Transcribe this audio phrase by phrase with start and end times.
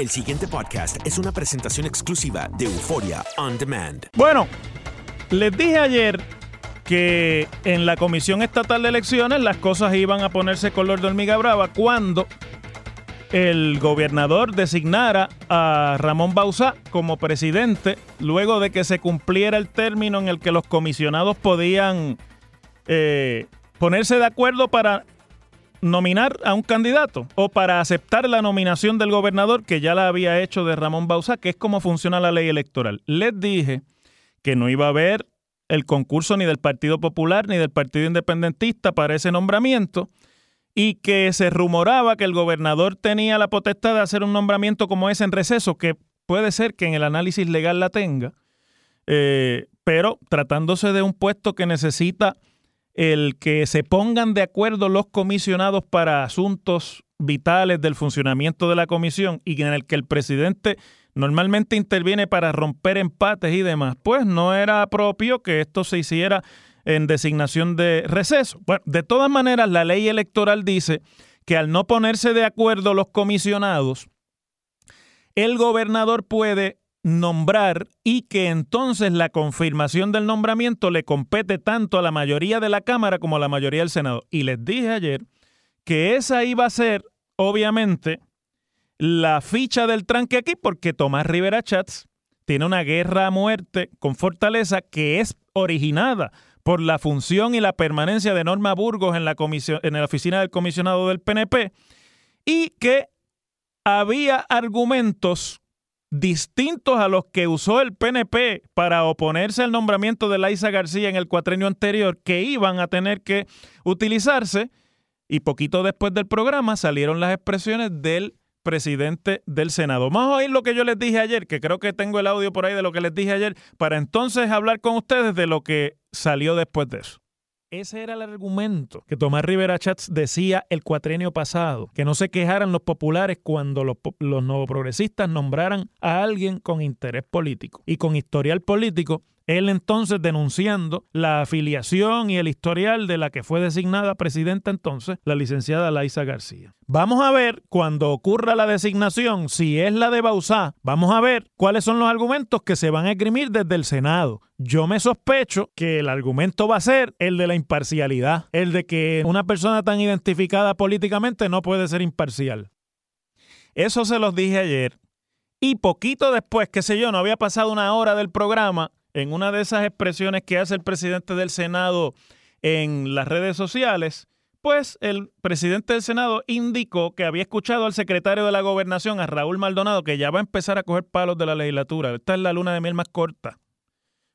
[0.00, 4.06] El siguiente podcast es una presentación exclusiva de Euforia On Demand.
[4.16, 4.48] Bueno,
[5.28, 6.18] les dije ayer
[6.84, 11.36] que en la Comisión Estatal de Elecciones las cosas iban a ponerse color de hormiga
[11.36, 12.26] brava cuando
[13.30, 20.18] el gobernador designara a Ramón Bauzá como presidente luego de que se cumpliera el término
[20.18, 22.16] en el que los comisionados podían
[22.86, 23.48] eh,
[23.78, 25.04] ponerse de acuerdo para
[25.80, 30.40] nominar a un candidato o para aceptar la nominación del gobernador que ya la había
[30.40, 33.02] hecho de Ramón Bauzá, que es como funciona la ley electoral.
[33.06, 33.82] Les dije
[34.42, 35.26] que no iba a haber
[35.68, 40.10] el concurso ni del Partido Popular ni del Partido Independentista para ese nombramiento
[40.74, 45.10] y que se rumoraba que el gobernador tenía la potestad de hacer un nombramiento como
[45.10, 48.34] ese en receso, que puede ser que en el análisis legal la tenga,
[49.06, 52.36] eh, pero tratándose de un puesto que necesita
[52.94, 58.86] el que se pongan de acuerdo los comisionados para asuntos vitales del funcionamiento de la
[58.86, 60.76] comisión y en el que el presidente
[61.14, 66.42] normalmente interviene para romper empates y demás, pues no era propio que esto se hiciera
[66.84, 68.60] en designación de receso.
[68.66, 71.02] Bueno, de todas maneras, la ley electoral dice
[71.44, 74.08] que al no ponerse de acuerdo los comisionados,
[75.34, 82.02] el gobernador puede nombrar y que entonces la confirmación del nombramiento le compete tanto a
[82.02, 84.22] la mayoría de la Cámara como a la mayoría del Senado.
[84.30, 85.22] Y les dije ayer
[85.84, 87.04] que esa iba a ser,
[87.36, 88.20] obviamente,
[88.98, 92.06] la ficha del tranque aquí, porque Tomás Rivera Chats
[92.44, 96.32] tiene una guerra a muerte con Fortaleza que es originada
[96.62, 100.40] por la función y la permanencia de Norma Burgos en la, comisión, en la oficina
[100.40, 101.72] del comisionado del PNP
[102.44, 103.06] y que
[103.84, 105.59] había argumentos
[106.10, 111.16] distintos a los que usó el PNP para oponerse al nombramiento de Laisa García en
[111.16, 113.46] el cuatrenio anterior, que iban a tener que
[113.84, 114.70] utilizarse.
[115.28, 120.10] Y poquito después del programa salieron las expresiones del presidente del Senado.
[120.10, 122.52] Vamos a oír lo que yo les dije ayer, que creo que tengo el audio
[122.52, 125.62] por ahí de lo que les dije ayer, para entonces hablar con ustedes de lo
[125.62, 127.20] que salió después de eso.
[127.70, 132.28] Ese era el argumento que Tomás Rivera Chats decía el cuatrenio pasado, que no se
[132.28, 137.84] quejaran los populares cuando los, los progresistas nombraran a alguien con interés político.
[137.86, 139.22] Y con historial político
[139.56, 145.18] él entonces denunciando la afiliación y el historial de la que fue designada presidenta entonces,
[145.24, 146.74] la licenciada Laisa García.
[146.86, 151.50] Vamos a ver cuando ocurra la designación, si es la de Bausá, vamos a ver
[151.56, 154.40] cuáles son los argumentos que se van a esgrimir desde el Senado.
[154.58, 158.86] Yo me sospecho que el argumento va a ser el de la imparcialidad, el de
[158.86, 162.70] que una persona tan identificada políticamente no puede ser imparcial.
[163.74, 164.98] Eso se los dije ayer.
[165.60, 169.52] Y poquito después, qué sé yo, no había pasado una hora del programa, en una
[169.52, 172.14] de esas expresiones que hace el presidente del Senado
[172.62, 174.28] en las redes sociales,
[174.62, 179.26] pues el presidente del Senado indicó que había escuchado al secretario de la Gobernación, a
[179.26, 182.14] Raúl Maldonado, que ya va a empezar a coger palos de la legislatura.
[182.14, 183.58] Esta es la luna de miel más corta.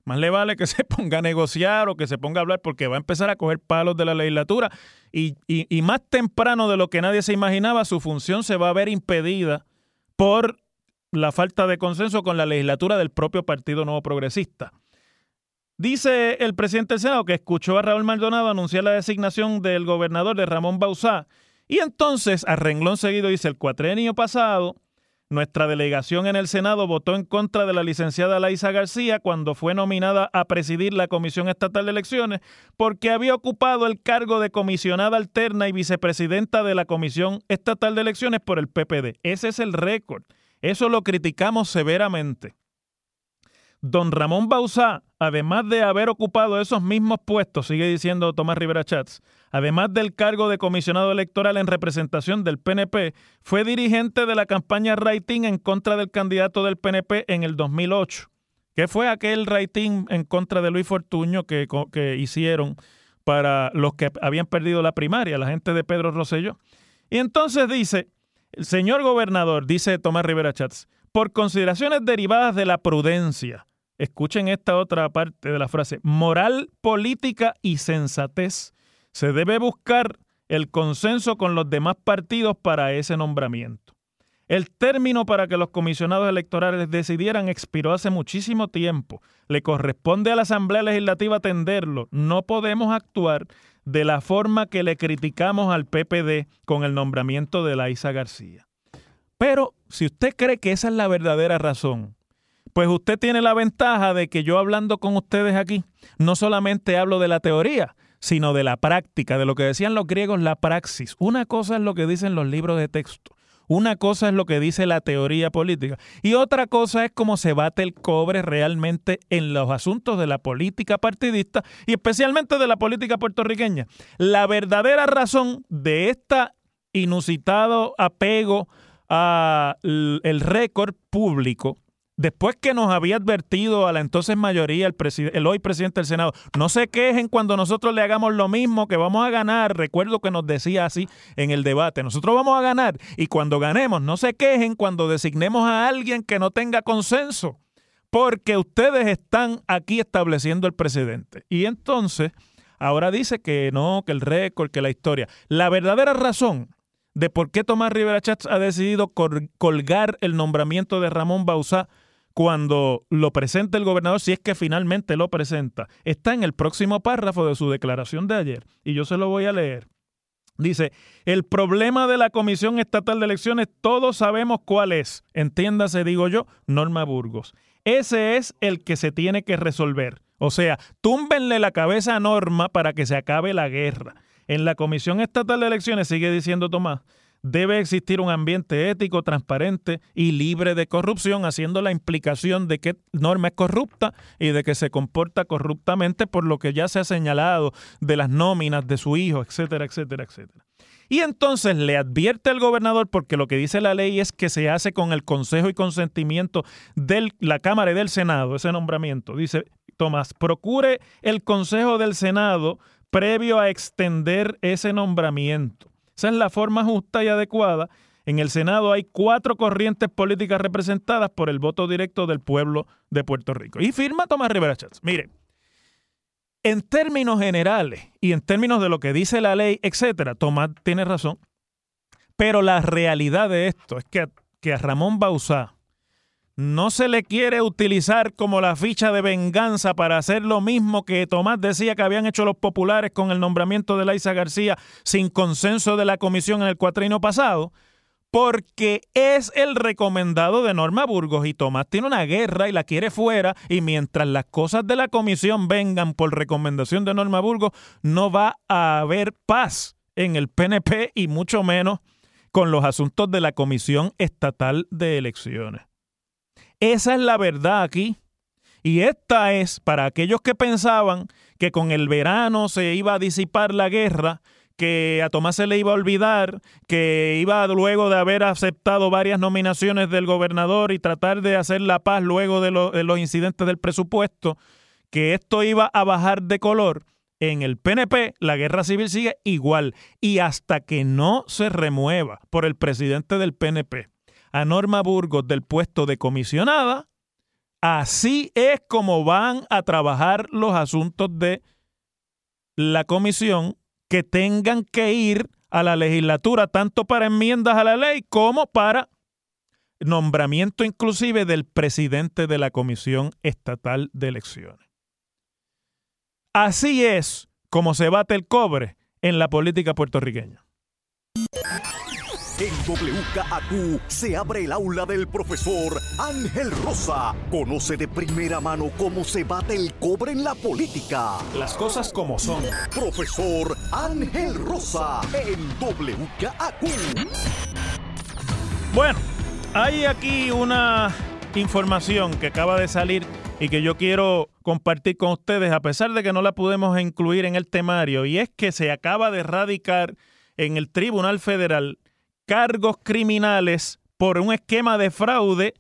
[0.04, 2.88] Más le vale que se ponga a negociar o que se ponga a hablar porque
[2.88, 4.72] va a empezar a coger palos de la legislatura
[5.12, 8.74] y, y más temprano de lo que nadie se imaginaba, su función se va a
[8.74, 9.66] ver impedida
[10.16, 10.58] por
[11.16, 14.72] la falta de consenso con la legislatura del propio Partido Nuevo Progresista.
[15.78, 20.38] Dice el presidente del Senado que escuchó a Raúl Maldonado anunciar la designación del gobernador
[20.38, 21.28] de Ramón Bauzá
[21.68, 24.76] y entonces, a renglón seguido, dice el cuatrenio pasado,
[25.30, 29.74] nuestra delegación en el Senado votó en contra de la licenciada Laisa García cuando fue
[29.74, 32.42] nominada a presidir la Comisión Estatal de Elecciones
[32.78, 38.02] porque había ocupado el cargo de comisionada alterna y vicepresidenta de la Comisión Estatal de
[38.02, 39.18] Elecciones por el PPD.
[39.24, 40.24] Ese es el récord.
[40.66, 42.56] Eso lo criticamos severamente.
[43.82, 49.22] Don Ramón Bauzá, además de haber ocupado esos mismos puestos, sigue diciendo Tomás Rivera Chats,
[49.52, 53.14] además del cargo de comisionado electoral en representación del PNP,
[53.44, 58.32] fue dirigente de la campaña Rating en contra del candidato del PNP en el 2008.
[58.76, 62.76] ¿Qué fue aquel Rating en contra de Luis Fortuño que, que hicieron
[63.24, 66.58] para los que habían perdido la primaria, la gente de Pedro Rosselló?
[67.12, 68.10] Y entonces dice,
[68.56, 73.68] el señor gobernador, dice Tomás Rivera Chats, por consideraciones derivadas de la prudencia,
[73.98, 78.74] escuchen esta otra parte de la frase, moral, política y sensatez,
[79.12, 83.95] se debe buscar el consenso con los demás partidos para ese nombramiento.
[84.48, 89.22] El término para que los comisionados electorales decidieran expiró hace muchísimo tiempo.
[89.48, 92.08] Le corresponde a la Asamblea Legislativa atenderlo.
[92.12, 93.48] No podemos actuar
[93.86, 98.68] de la forma que le criticamos al PPD con el nombramiento de Laisa García.
[99.38, 102.16] Pero si usted cree que esa es la verdadera razón,
[102.74, 105.84] pues usted tiene la ventaja de que yo hablando con ustedes aquí,
[106.20, 110.08] no solamente hablo de la teoría, sino de la práctica, de lo que decían los
[110.08, 111.16] griegos, la praxis.
[111.20, 113.35] Una cosa es lo que dicen los libros de texto.
[113.68, 117.54] Una cosa es lo que dice la teoría política y otra cosa es cómo se
[117.54, 122.78] bate el cobre realmente en los asuntos de la política partidista y especialmente de la
[122.78, 123.88] política puertorriqueña.
[124.18, 126.36] La verdadera razón de este
[126.94, 128.68] inusitado apego
[129.08, 131.78] al récord público
[132.18, 134.96] después que nos había advertido a la entonces mayoría, el,
[135.34, 138.98] el, hoy presidente del Senado, no se quejen cuando nosotros le hagamos lo mismo, que
[138.98, 139.78] vamos a ganar.
[139.78, 144.02] Recuerdo que nos decía así en el debate, nosotros vamos a ganar y cuando ganemos,
[144.02, 147.60] no se quejen cuando designemos a alguien que no tenga consenso,
[148.10, 151.46] porque ustedes están aquí estableciendo el presidente.
[151.50, 152.32] Y entonces,
[152.80, 155.28] ahora dice que no, que el récord, que la historia.
[155.50, 156.70] La verdadera razón
[157.14, 159.14] de por qué Tomás Rivera Chats ha decidido
[159.58, 161.88] colgar el nombramiento de Ramón Bauzá
[162.36, 167.00] cuando lo presenta el gobernador, si es que finalmente lo presenta, está en el próximo
[167.00, 168.68] párrafo de su declaración de ayer.
[168.84, 169.88] Y yo se lo voy a leer.
[170.58, 170.92] Dice,
[171.24, 175.24] el problema de la Comisión Estatal de Elecciones, todos sabemos cuál es.
[175.34, 177.54] Entiéndase, digo yo, Norma Burgos.
[177.86, 180.22] Ese es el que se tiene que resolver.
[180.38, 184.16] O sea, túmbenle la cabeza a Norma para que se acabe la guerra.
[184.48, 187.02] En la Comisión Estatal de Elecciones, sigue diciendo Tomás,
[187.46, 192.96] debe existir un ambiente ético, transparente y libre de corrupción, haciendo la implicación de que
[193.14, 197.04] norma es corrupta y de que se comporta corruptamente por lo que ya se ha
[197.04, 197.72] señalado
[198.02, 200.66] de las nóminas de su hijo, etcétera, etcétera, etcétera.
[201.08, 204.72] Y entonces le advierte al gobernador, porque lo que dice la ley es que se
[204.72, 206.64] hace con el consejo y consentimiento
[206.96, 209.36] de la Cámara y del Senado, ese nombramiento.
[209.36, 209.66] Dice
[209.98, 212.80] Tomás, procure el consejo del Senado
[213.12, 215.95] previo a extender ese nombramiento.
[216.16, 217.90] Esa es la forma justa y adecuada.
[218.26, 223.24] En el Senado hay cuatro corrientes políticas representadas por el voto directo del pueblo de
[223.24, 223.80] Puerto Rico.
[223.80, 225.00] Y firma Tomás Rivera Chávez.
[225.04, 225.30] Mire,
[226.64, 231.06] en términos generales y en términos de lo que dice la ley, etcétera, Tomás tiene
[231.06, 231.38] razón.
[232.36, 234.28] Pero la realidad de esto es que,
[234.60, 235.75] que a Ramón Bauzá,
[236.56, 241.28] no se le quiere utilizar como la ficha de venganza para hacer lo mismo que
[241.28, 245.98] Tomás decía que habían hecho los populares con el nombramiento de Laisa García sin consenso
[245.98, 247.74] de la comisión en el cuatrino pasado,
[248.32, 253.12] porque es el recomendado de Norma Burgos y Tomás tiene una guerra y la quiere
[253.12, 257.72] fuera y mientras las cosas de la comisión vengan por recomendación de Norma Burgos,
[258.02, 262.00] no va a haber paz en el PNP y mucho menos
[262.52, 265.82] con los asuntos de la Comisión Estatal de Elecciones.
[266.80, 268.18] Esa es la verdad aquí.
[268.84, 273.74] Y esta es para aquellos que pensaban que con el verano se iba a disipar
[273.74, 274.42] la guerra,
[274.78, 279.40] que a Tomás se le iba a olvidar, que iba luego de haber aceptado varias
[279.40, 283.80] nominaciones del gobernador y tratar de hacer la paz luego de, de los incidentes del
[283.80, 284.56] presupuesto,
[285.10, 287.06] que esto iba a bajar de color.
[287.40, 292.66] En el PNP la guerra civil sigue igual y hasta que no se remueva por
[292.66, 294.15] el presidente del PNP
[294.56, 297.10] a Norma Burgos del puesto de comisionada,
[297.82, 301.62] así es como van a trabajar los asuntos de
[302.78, 303.76] la comisión
[304.08, 309.10] que tengan que ir a la legislatura, tanto para enmiendas a la ley como para
[310.00, 314.90] nombramiento inclusive del presidente de la Comisión Estatal de Elecciones.
[316.54, 320.65] Así es como se bate el cobre en la política puertorriqueña.
[322.58, 327.36] En WKAQ se abre el aula del profesor Ángel Rosa.
[327.52, 331.34] Conoce de primera mano cómo se bate el cobre en la política.
[331.58, 332.64] Las cosas como son.
[332.94, 337.28] Profesor Ángel Rosa en WKAQ.
[338.94, 339.20] Bueno,
[339.74, 341.14] hay aquí una
[341.56, 343.26] información que acaba de salir
[343.60, 347.44] y que yo quiero compartir con ustedes, a pesar de que no la pudimos incluir
[347.44, 350.16] en el temario, y es que se acaba de erradicar
[350.56, 352.00] en el Tribunal Federal
[352.46, 355.74] cargos criminales por un esquema de fraude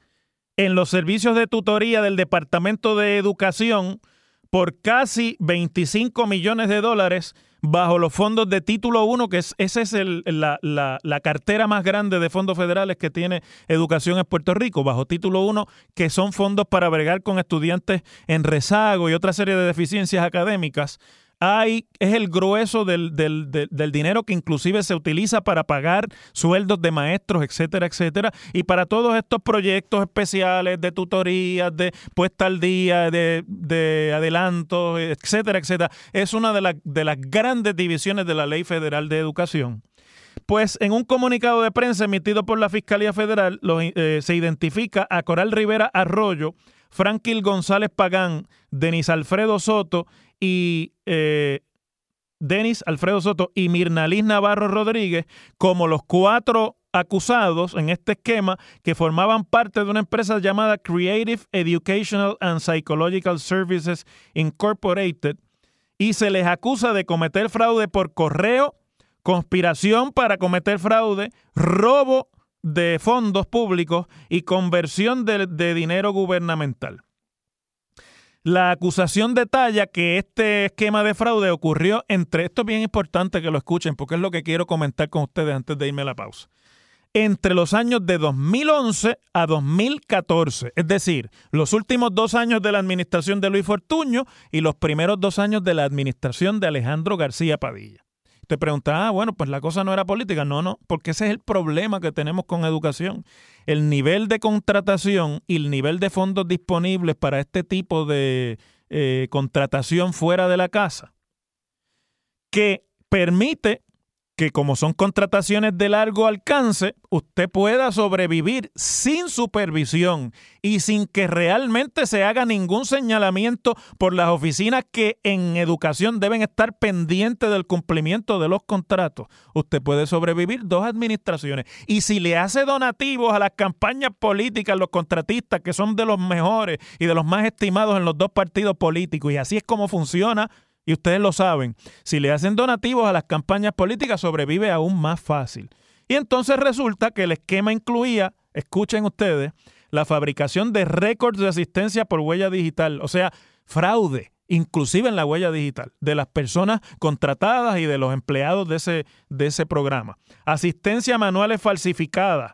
[0.58, 4.00] en los servicios de tutoría del Departamento de Educación
[4.50, 9.82] por casi 25 millones de dólares bajo los fondos de título 1, que es, esa
[9.82, 14.84] es la, la, cartera más grande de fondos federales que tiene educación en Puerto Rico,
[14.84, 19.56] bajo título 1, que son fondos para bregar con estudiantes en rezago y otra serie
[19.56, 21.00] de deficiencias académicas
[21.40, 23.16] hay, es el grueso del,
[23.92, 28.32] dinero que inclusive se utiliza para pagar sueldos de maestros, etcétera, etcétera.
[28.54, 35.00] Y para todos estos proyectos especiales de tutorías, de puesta al día, de, de adelantos,
[35.00, 39.84] etcétera, etcétera, es una de, de las grandes divisiones de la Ley Federal de Educación.
[40.46, 43.60] Pues en un comunicado de prensa emitido por la Fiscalía Federal
[43.96, 46.56] eh, se identifica a Coral Rivera Arroyo,
[46.90, 50.06] Franklin González Pagán, Denis Alfredo Soto
[50.40, 51.62] y eh,
[52.40, 55.26] Denis Alfredo Soto y Mirnalis Navarro Rodríguez
[55.58, 61.42] como los cuatro acusados en este esquema que formaban parte de una empresa llamada Creative
[61.52, 65.38] Educational and Psychological Services Incorporated
[65.98, 68.76] y se les acusa de cometer fraude por correo,
[69.24, 72.30] conspiración para cometer fraude, robo
[72.62, 77.02] de fondos públicos y conversión de dinero gubernamental.
[78.46, 83.50] La acusación detalla que este esquema de fraude ocurrió entre, esto es bien importante que
[83.50, 86.14] lo escuchen porque es lo que quiero comentar con ustedes antes de irme a la
[86.14, 86.48] pausa,
[87.16, 92.78] entre los años de 2011 a 2014, es decir, los últimos dos años de la
[92.78, 97.58] administración de Luis Fortuño y los primeros dos años de la administración de Alejandro García
[97.58, 98.05] Padilla.
[98.48, 100.46] Te pregunta, ah, bueno, pues la cosa no era política.
[100.46, 103.26] No, no, porque ese es el problema que tenemos con educación.
[103.66, 108.60] El nivel de contratación y el nivel de fondos disponibles para este tipo de
[108.90, 111.14] eh, contratación fuera de la casa,
[112.52, 113.84] que permite
[114.36, 121.28] que como son contrataciones de largo alcance, usted pueda sobrevivir sin supervisión y sin que
[121.28, 127.66] realmente se haga ningún señalamiento por las oficinas que en educación deben estar pendientes del
[127.66, 129.28] cumplimiento de los contratos.
[129.54, 131.66] Usted puede sobrevivir dos administraciones.
[131.88, 136.20] Y si le hace donativos a las campañas políticas, los contratistas que son de los
[136.20, 139.88] mejores y de los más estimados en los dos partidos políticos, y así es como
[139.88, 140.52] funciona
[140.86, 145.20] y ustedes lo saben, si le hacen donativos a las campañas políticas sobrevive aún más
[145.20, 145.70] fácil.
[146.08, 149.52] Y entonces resulta que el esquema incluía, escuchen ustedes,
[149.90, 153.32] la fabricación de récords de asistencia por huella digital, o sea,
[153.66, 158.76] fraude, inclusive en la huella digital, de las personas contratadas y de los empleados de
[158.76, 160.18] ese, de ese programa.
[160.46, 162.54] Asistencia manuales falsificadas.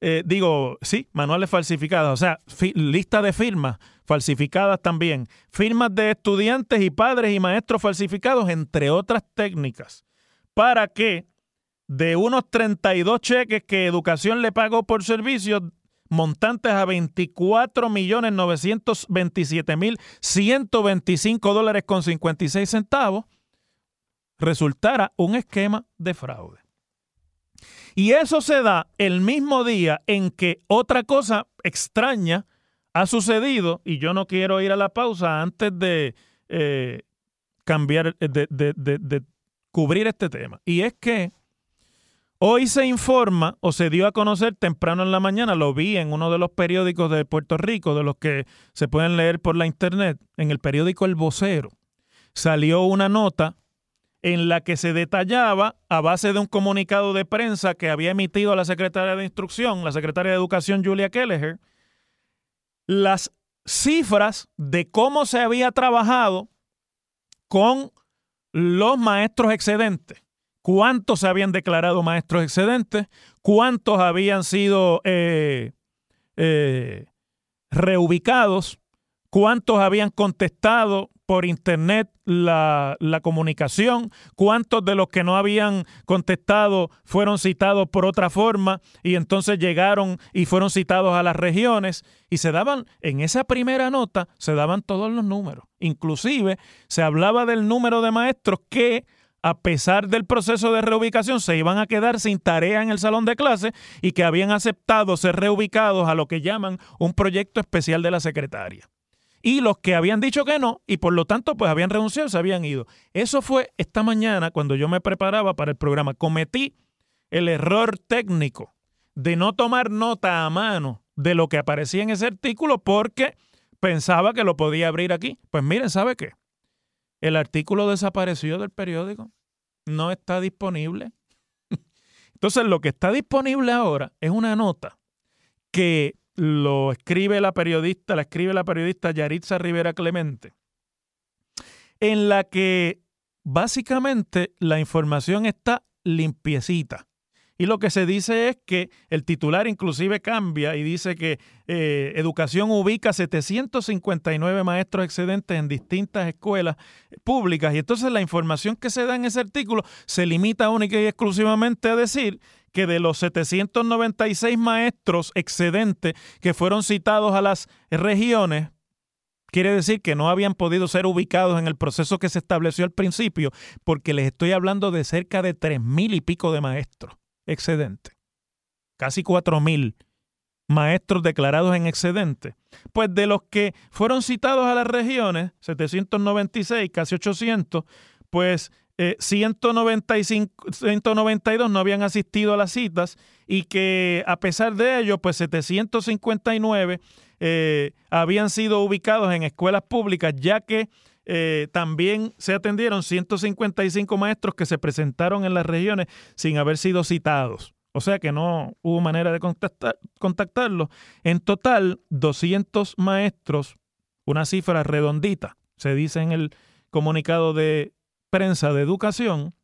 [0.00, 2.38] Eh, digo, sí, manuales falsificadas, o sea,
[2.74, 9.22] lista de firmas falsificadas también, firmas de estudiantes y padres y maestros falsificados, entre otras
[9.34, 10.04] técnicas,
[10.52, 11.26] para que
[11.86, 15.62] de unos 32 cheques que Educación le pagó por servicios,
[16.08, 23.24] montantes a 24 millones 927 mil 125 dólares con 56 centavos,
[24.38, 26.58] resultara un esquema de fraude.
[27.94, 32.46] Y eso se da el mismo día en que otra cosa extraña
[32.94, 36.14] ha sucedido y yo no quiero ir a la pausa antes de
[36.48, 37.02] eh,
[37.64, 39.22] cambiar, eh, de, de
[39.72, 40.60] cubrir este tema.
[40.64, 41.32] Y es que
[42.38, 46.12] hoy se informa o se dio a conocer temprano en la mañana, lo vi en
[46.12, 49.66] uno de los periódicos de Puerto Rico, de los que se pueden leer por la
[49.66, 51.70] internet, en el periódico El Vocero,
[52.32, 53.56] salió una nota
[54.22, 58.54] en la que se detallaba, a base de un comunicado de prensa que había emitido
[58.56, 61.58] la secretaria de Instrucción, la secretaria de Educación Julia Kelleher,
[62.86, 63.32] las
[63.66, 66.48] cifras de cómo se había trabajado
[67.48, 67.92] con
[68.52, 70.22] los maestros excedentes.
[70.62, 73.08] Cuántos se habían declarado maestros excedentes,
[73.42, 75.72] cuántos habían sido eh,
[76.36, 77.06] eh,
[77.70, 78.78] reubicados,
[79.28, 87.38] cuántos habían contestado por internet la, comunicación, cuántos de los que no habían contestado fueron
[87.38, 92.52] citados por otra forma y entonces llegaron y fueron citados a las regiones y se
[92.52, 95.64] daban, en esa primera nota, se daban todos los números.
[95.80, 99.04] Inclusive se hablaba del número de maestros que
[99.42, 103.26] a pesar del proceso de reubicación, se iban a quedar sin tarea en el salón
[103.26, 108.02] de clase y que habían aceptado ser reubicados a lo que llaman un proyecto especial
[108.02, 108.88] de la secretaria
[109.44, 112.38] y los que habían dicho que no y por lo tanto pues habían renunciado, se
[112.38, 112.86] habían ido.
[113.12, 116.14] Eso fue esta mañana cuando yo me preparaba para el programa.
[116.14, 116.74] Cometí
[117.30, 118.74] el error técnico
[119.14, 123.36] de no tomar nota a mano de lo que aparecía en ese artículo porque
[123.80, 125.38] pensaba que lo podía abrir aquí.
[125.50, 126.32] Pues miren, ¿sabe qué?
[127.20, 129.30] El artículo desapareció del periódico.
[129.84, 131.12] No está disponible.
[132.32, 134.96] Entonces, lo que está disponible ahora es una nota
[135.70, 140.52] que lo escribe la periodista, la escribe la periodista Yaritza Rivera Clemente,
[142.00, 143.02] en la que
[143.44, 147.06] básicamente la información está limpiecita.
[147.56, 152.12] Y lo que se dice es que el titular inclusive cambia y dice que eh,
[152.16, 156.76] Educación ubica 759 maestros excedentes en distintas escuelas
[157.22, 157.72] públicas.
[157.72, 161.88] Y entonces la información que se da en ese artículo se limita única y exclusivamente
[161.88, 162.40] a decir
[162.72, 168.70] que de los 796 maestros excedentes que fueron citados a las regiones,
[169.52, 172.90] quiere decir que no habían podido ser ubicados en el proceso que se estableció al
[172.90, 173.52] principio,
[173.84, 177.14] porque les estoy hablando de cerca de tres mil y pico de maestros
[177.46, 178.12] excedente.
[178.96, 179.94] Casi 4.000
[180.68, 182.56] maestros declarados en excedente.
[182.92, 187.84] Pues de los que fueron citados a las regiones, 796, casi 800,
[188.30, 188.72] pues
[189.18, 195.18] 195, eh, 192 no habían asistido a las citas y que a pesar de ello,
[195.18, 197.00] pues 759
[197.40, 200.88] eh, habían sido ubicados en escuelas públicas, ya que
[201.26, 207.04] eh, también se atendieron 155 maestros que se presentaron en las regiones sin haber sido
[207.04, 207.74] citados.
[207.92, 210.88] O sea que no hubo manera de contactar, contactarlos.
[211.22, 213.76] En total, 200 maestros,
[214.24, 216.50] una cifra redondita, se dice en el
[216.90, 217.94] comunicado de
[218.30, 219.54] prensa de educación,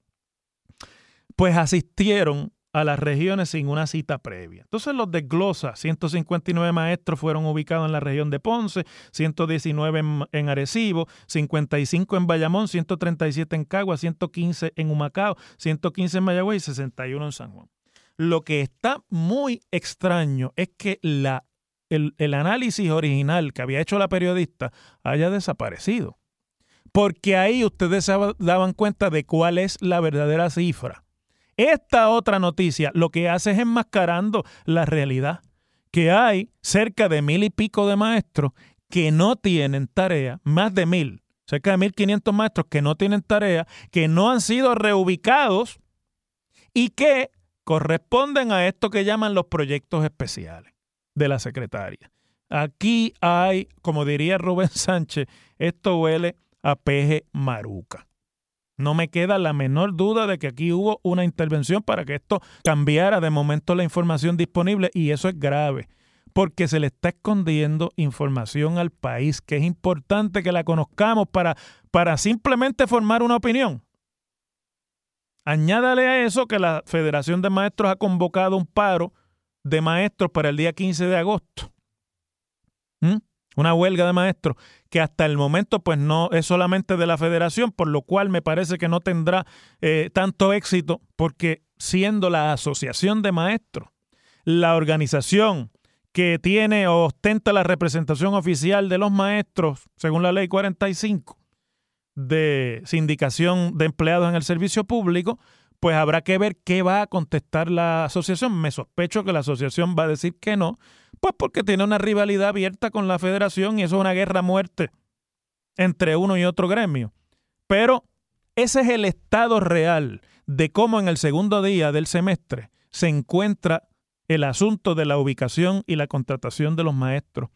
[1.34, 4.62] pues asistieron a las regiones sin una cita previa.
[4.62, 5.74] Entonces los desglosa.
[5.76, 12.68] 159 maestros fueron ubicados en la región de Ponce, 119 en, Arecibo, 55 en Bayamón,
[12.68, 17.68] 137 en Cagua, 115 en Humacao, 115 en Mayagüez y 61 en San Juan.
[18.16, 21.44] Lo que está muy extraño es que la,
[21.88, 24.72] el, el análisis original que había hecho la periodista
[25.02, 26.18] haya desaparecido.
[26.92, 31.04] Porque ahí ustedes se daban cuenta de cuál es la verdadera cifra
[31.64, 35.40] esta otra noticia lo que hace es enmascarando la realidad,
[35.90, 38.52] que hay cerca de mil y pico de maestros
[38.88, 43.22] que no tienen tarea, más de mil, cerca de mil quinientos maestros que no tienen
[43.22, 45.80] tarea, que no han sido reubicados
[46.74, 47.30] y que
[47.64, 50.72] corresponden a esto que llaman los proyectos especiales
[51.14, 52.10] de la secretaria.
[52.48, 58.06] Aquí hay, como diría Rubén Sánchez, esto huele a peje maruca.
[58.80, 62.40] No me queda la menor duda de que aquí hubo una intervención para que esto
[62.64, 65.88] cambiara de momento la información disponible y eso es grave
[66.32, 71.56] porque se le está escondiendo información al país que es importante que la conozcamos para,
[71.90, 73.82] para simplemente formar una opinión.
[75.44, 79.12] Añádale a eso que la Federación de Maestros ha convocado un paro
[79.64, 81.72] de maestros para el día 15 de agosto.
[83.00, 83.16] ¿Mm?
[83.56, 84.56] Una huelga de maestros
[84.90, 88.42] que hasta el momento pues no es solamente de la federación, por lo cual me
[88.42, 89.46] parece que no tendrá
[89.80, 93.88] eh, tanto éxito porque siendo la asociación de maestros,
[94.44, 95.70] la organización
[96.12, 101.38] que tiene o ostenta la representación oficial de los maestros, según la ley 45
[102.14, 105.38] de sindicación de empleados en el servicio público,
[105.78, 108.60] pues habrá que ver qué va a contestar la asociación.
[108.60, 110.78] Me sospecho que la asociación va a decir que no,
[111.20, 114.42] pues porque tiene una rivalidad abierta con la federación y eso es una guerra a
[114.42, 114.90] muerte
[115.76, 117.12] entre uno y otro gremio.
[117.66, 118.04] Pero
[118.56, 123.88] ese es el estado real de cómo en el segundo día del semestre se encuentra
[124.28, 127.50] el asunto de la ubicación y la contratación de los maestros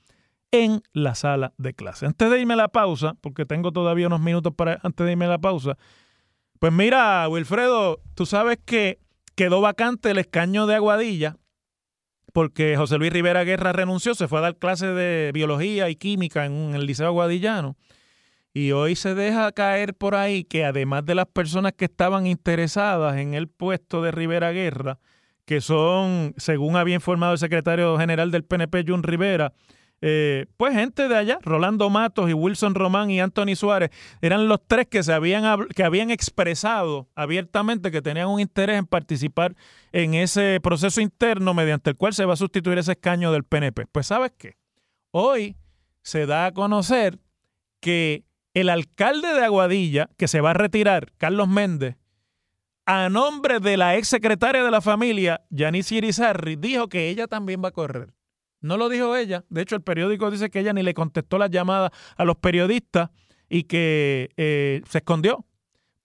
[0.51, 2.07] en la sala de clase.
[2.07, 5.25] Antes de irme a la pausa, porque tengo todavía unos minutos para antes de irme
[5.25, 5.77] a la pausa,
[6.61, 9.01] pues mira, Wilfredo, tú sabes que
[9.35, 11.37] quedó vacante el escaño de Aguadilla
[12.35, 16.45] porque José Luis Rivera Guerra renunció, se fue a dar clases de biología y química
[16.47, 17.77] en el Liceo Aguadillano.
[18.53, 23.19] Y hoy se deja caer por ahí que además de las personas que estaban interesadas
[23.19, 24.99] en el puesto de Rivera Guerra,
[25.45, 29.53] que son, según había informado el secretario general del PNP, Jun Rivera,
[30.07, 33.91] eh, pues gente de allá, Rolando Matos y Wilson Román y Anthony Suárez,
[34.21, 38.85] eran los tres que, se habían, que habían expresado abiertamente que tenían un interés en
[38.85, 39.57] participar
[39.93, 43.87] en ese proceso interno mediante el cual se va a sustituir ese escaño del PNP.
[43.87, 44.59] Pues sabes qué,
[45.11, 45.57] hoy
[46.03, 47.19] se da a conocer
[47.81, 51.97] que el alcalde de Aguadilla, que se va a retirar, Carlos Méndez,
[52.85, 57.65] a nombre de la ex secretaria de la familia, Janice Irizarri, dijo que ella también
[57.65, 58.13] va a correr.
[58.65, 59.45] No lo dijo ella.
[59.51, 63.11] De hecho, el periódico dice que ella ni le contestó las llamadas a los periodistas
[63.51, 65.45] y que eh, se escondió.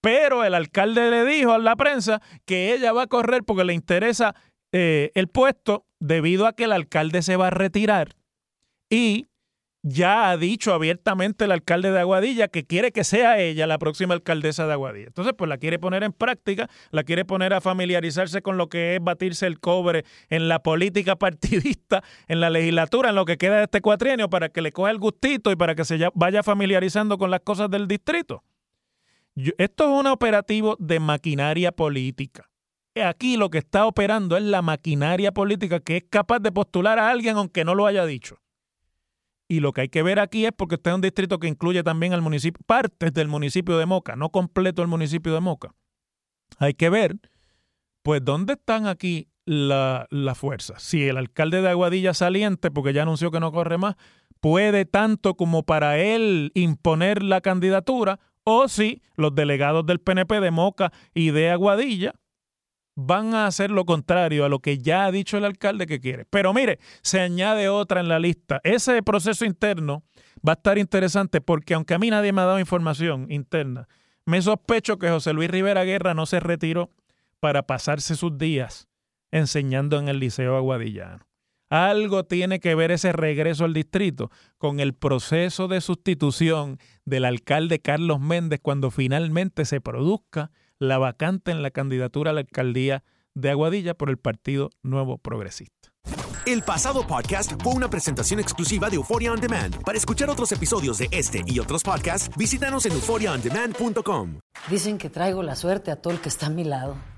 [0.02, 3.72] Pero el alcalde le dijo a la prensa que ella va a correr porque le
[3.72, 4.34] interesa
[4.72, 8.14] eh, el puesto debido a que el alcalde se va a retirar
[8.90, 9.29] y
[9.82, 14.14] ya ha dicho abiertamente el alcalde de Aguadilla que quiere que sea ella la próxima
[14.14, 15.06] alcaldesa de Aguadilla.
[15.06, 18.96] Entonces, pues la quiere poner en práctica, la quiere poner a familiarizarse con lo que
[18.96, 23.58] es batirse el cobre en la política partidista, en la legislatura, en lo que queda
[23.58, 27.16] de este cuatrienio, para que le coja el gustito y para que se vaya familiarizando
[27.16, 28.44] con las cosas del distrito.
[29.34, 32.50] esto es un operativo de maquinaria política.
[33.02, 37.08] Aquí lo que está operando es la maquinaria política que es capaz de postular a
[37.08, 38.40] alguien aunque no lo haya dicho.
[39.50, 41.82] Y lo que hay que ver aquí es porque este es un distrito que incluye
[41.82, 45.74] también al municipio, partes del municipio de Moca, no completo el municipio de Moca.
[46.58, 47.16] Hay que ver,
[48.04, 50.84] pues, dónde están aquí las la fuerzas.
[50.84, 53.96] Si el alcalde de Aguadilla saliente, porque ya anunció que no corre más,
[54.38, 60.52] puede tanto como para él imponer la candidatura, o si los delegados del PNP de
[60.52, 62.14] Moca y de Aguadilla
[63.06, 66.24] van a hacer lo contrario a lo que ya ha dicho el alcalde que quiere.
[66.26, 68.60] Pero mire, se añade otra en la lista.
[68.64, 70.02] Ese proceso interno
[70.46, 73.88] va a estar interesante porque aunque a mí nadie me ha dado información interna,
[74.26, 76.90] me sospecho que José Luis Rivera Guerra no se retiró
[77.40, 78.88] para pasarse sus días
[79.30, 81.26] enseñando en el Liceo Aguadillano.
[81.70, 87.78] Algo tiene que ver ese regreso al distrito con el proceso de sustitución del alcalde
[87.78, 93.50] Carlos Méndez cuando finalmente se produzca la vacante en la candidatura a la alcaldía de
[93.50, 95.92] Aguadilla por el Partido Nuevo Progresista.
[96.46, 99.82] El pasado podcast fue una presentación exclusiva de Euphoria On Demand.
[99.84, 104.38] Para escuchar otros episodios de este y otros podcasts, visítanos en euphoriaondemand.com.
[104.70, 106.96] Dicen que traigo la suerte a todo el que está a mi lado.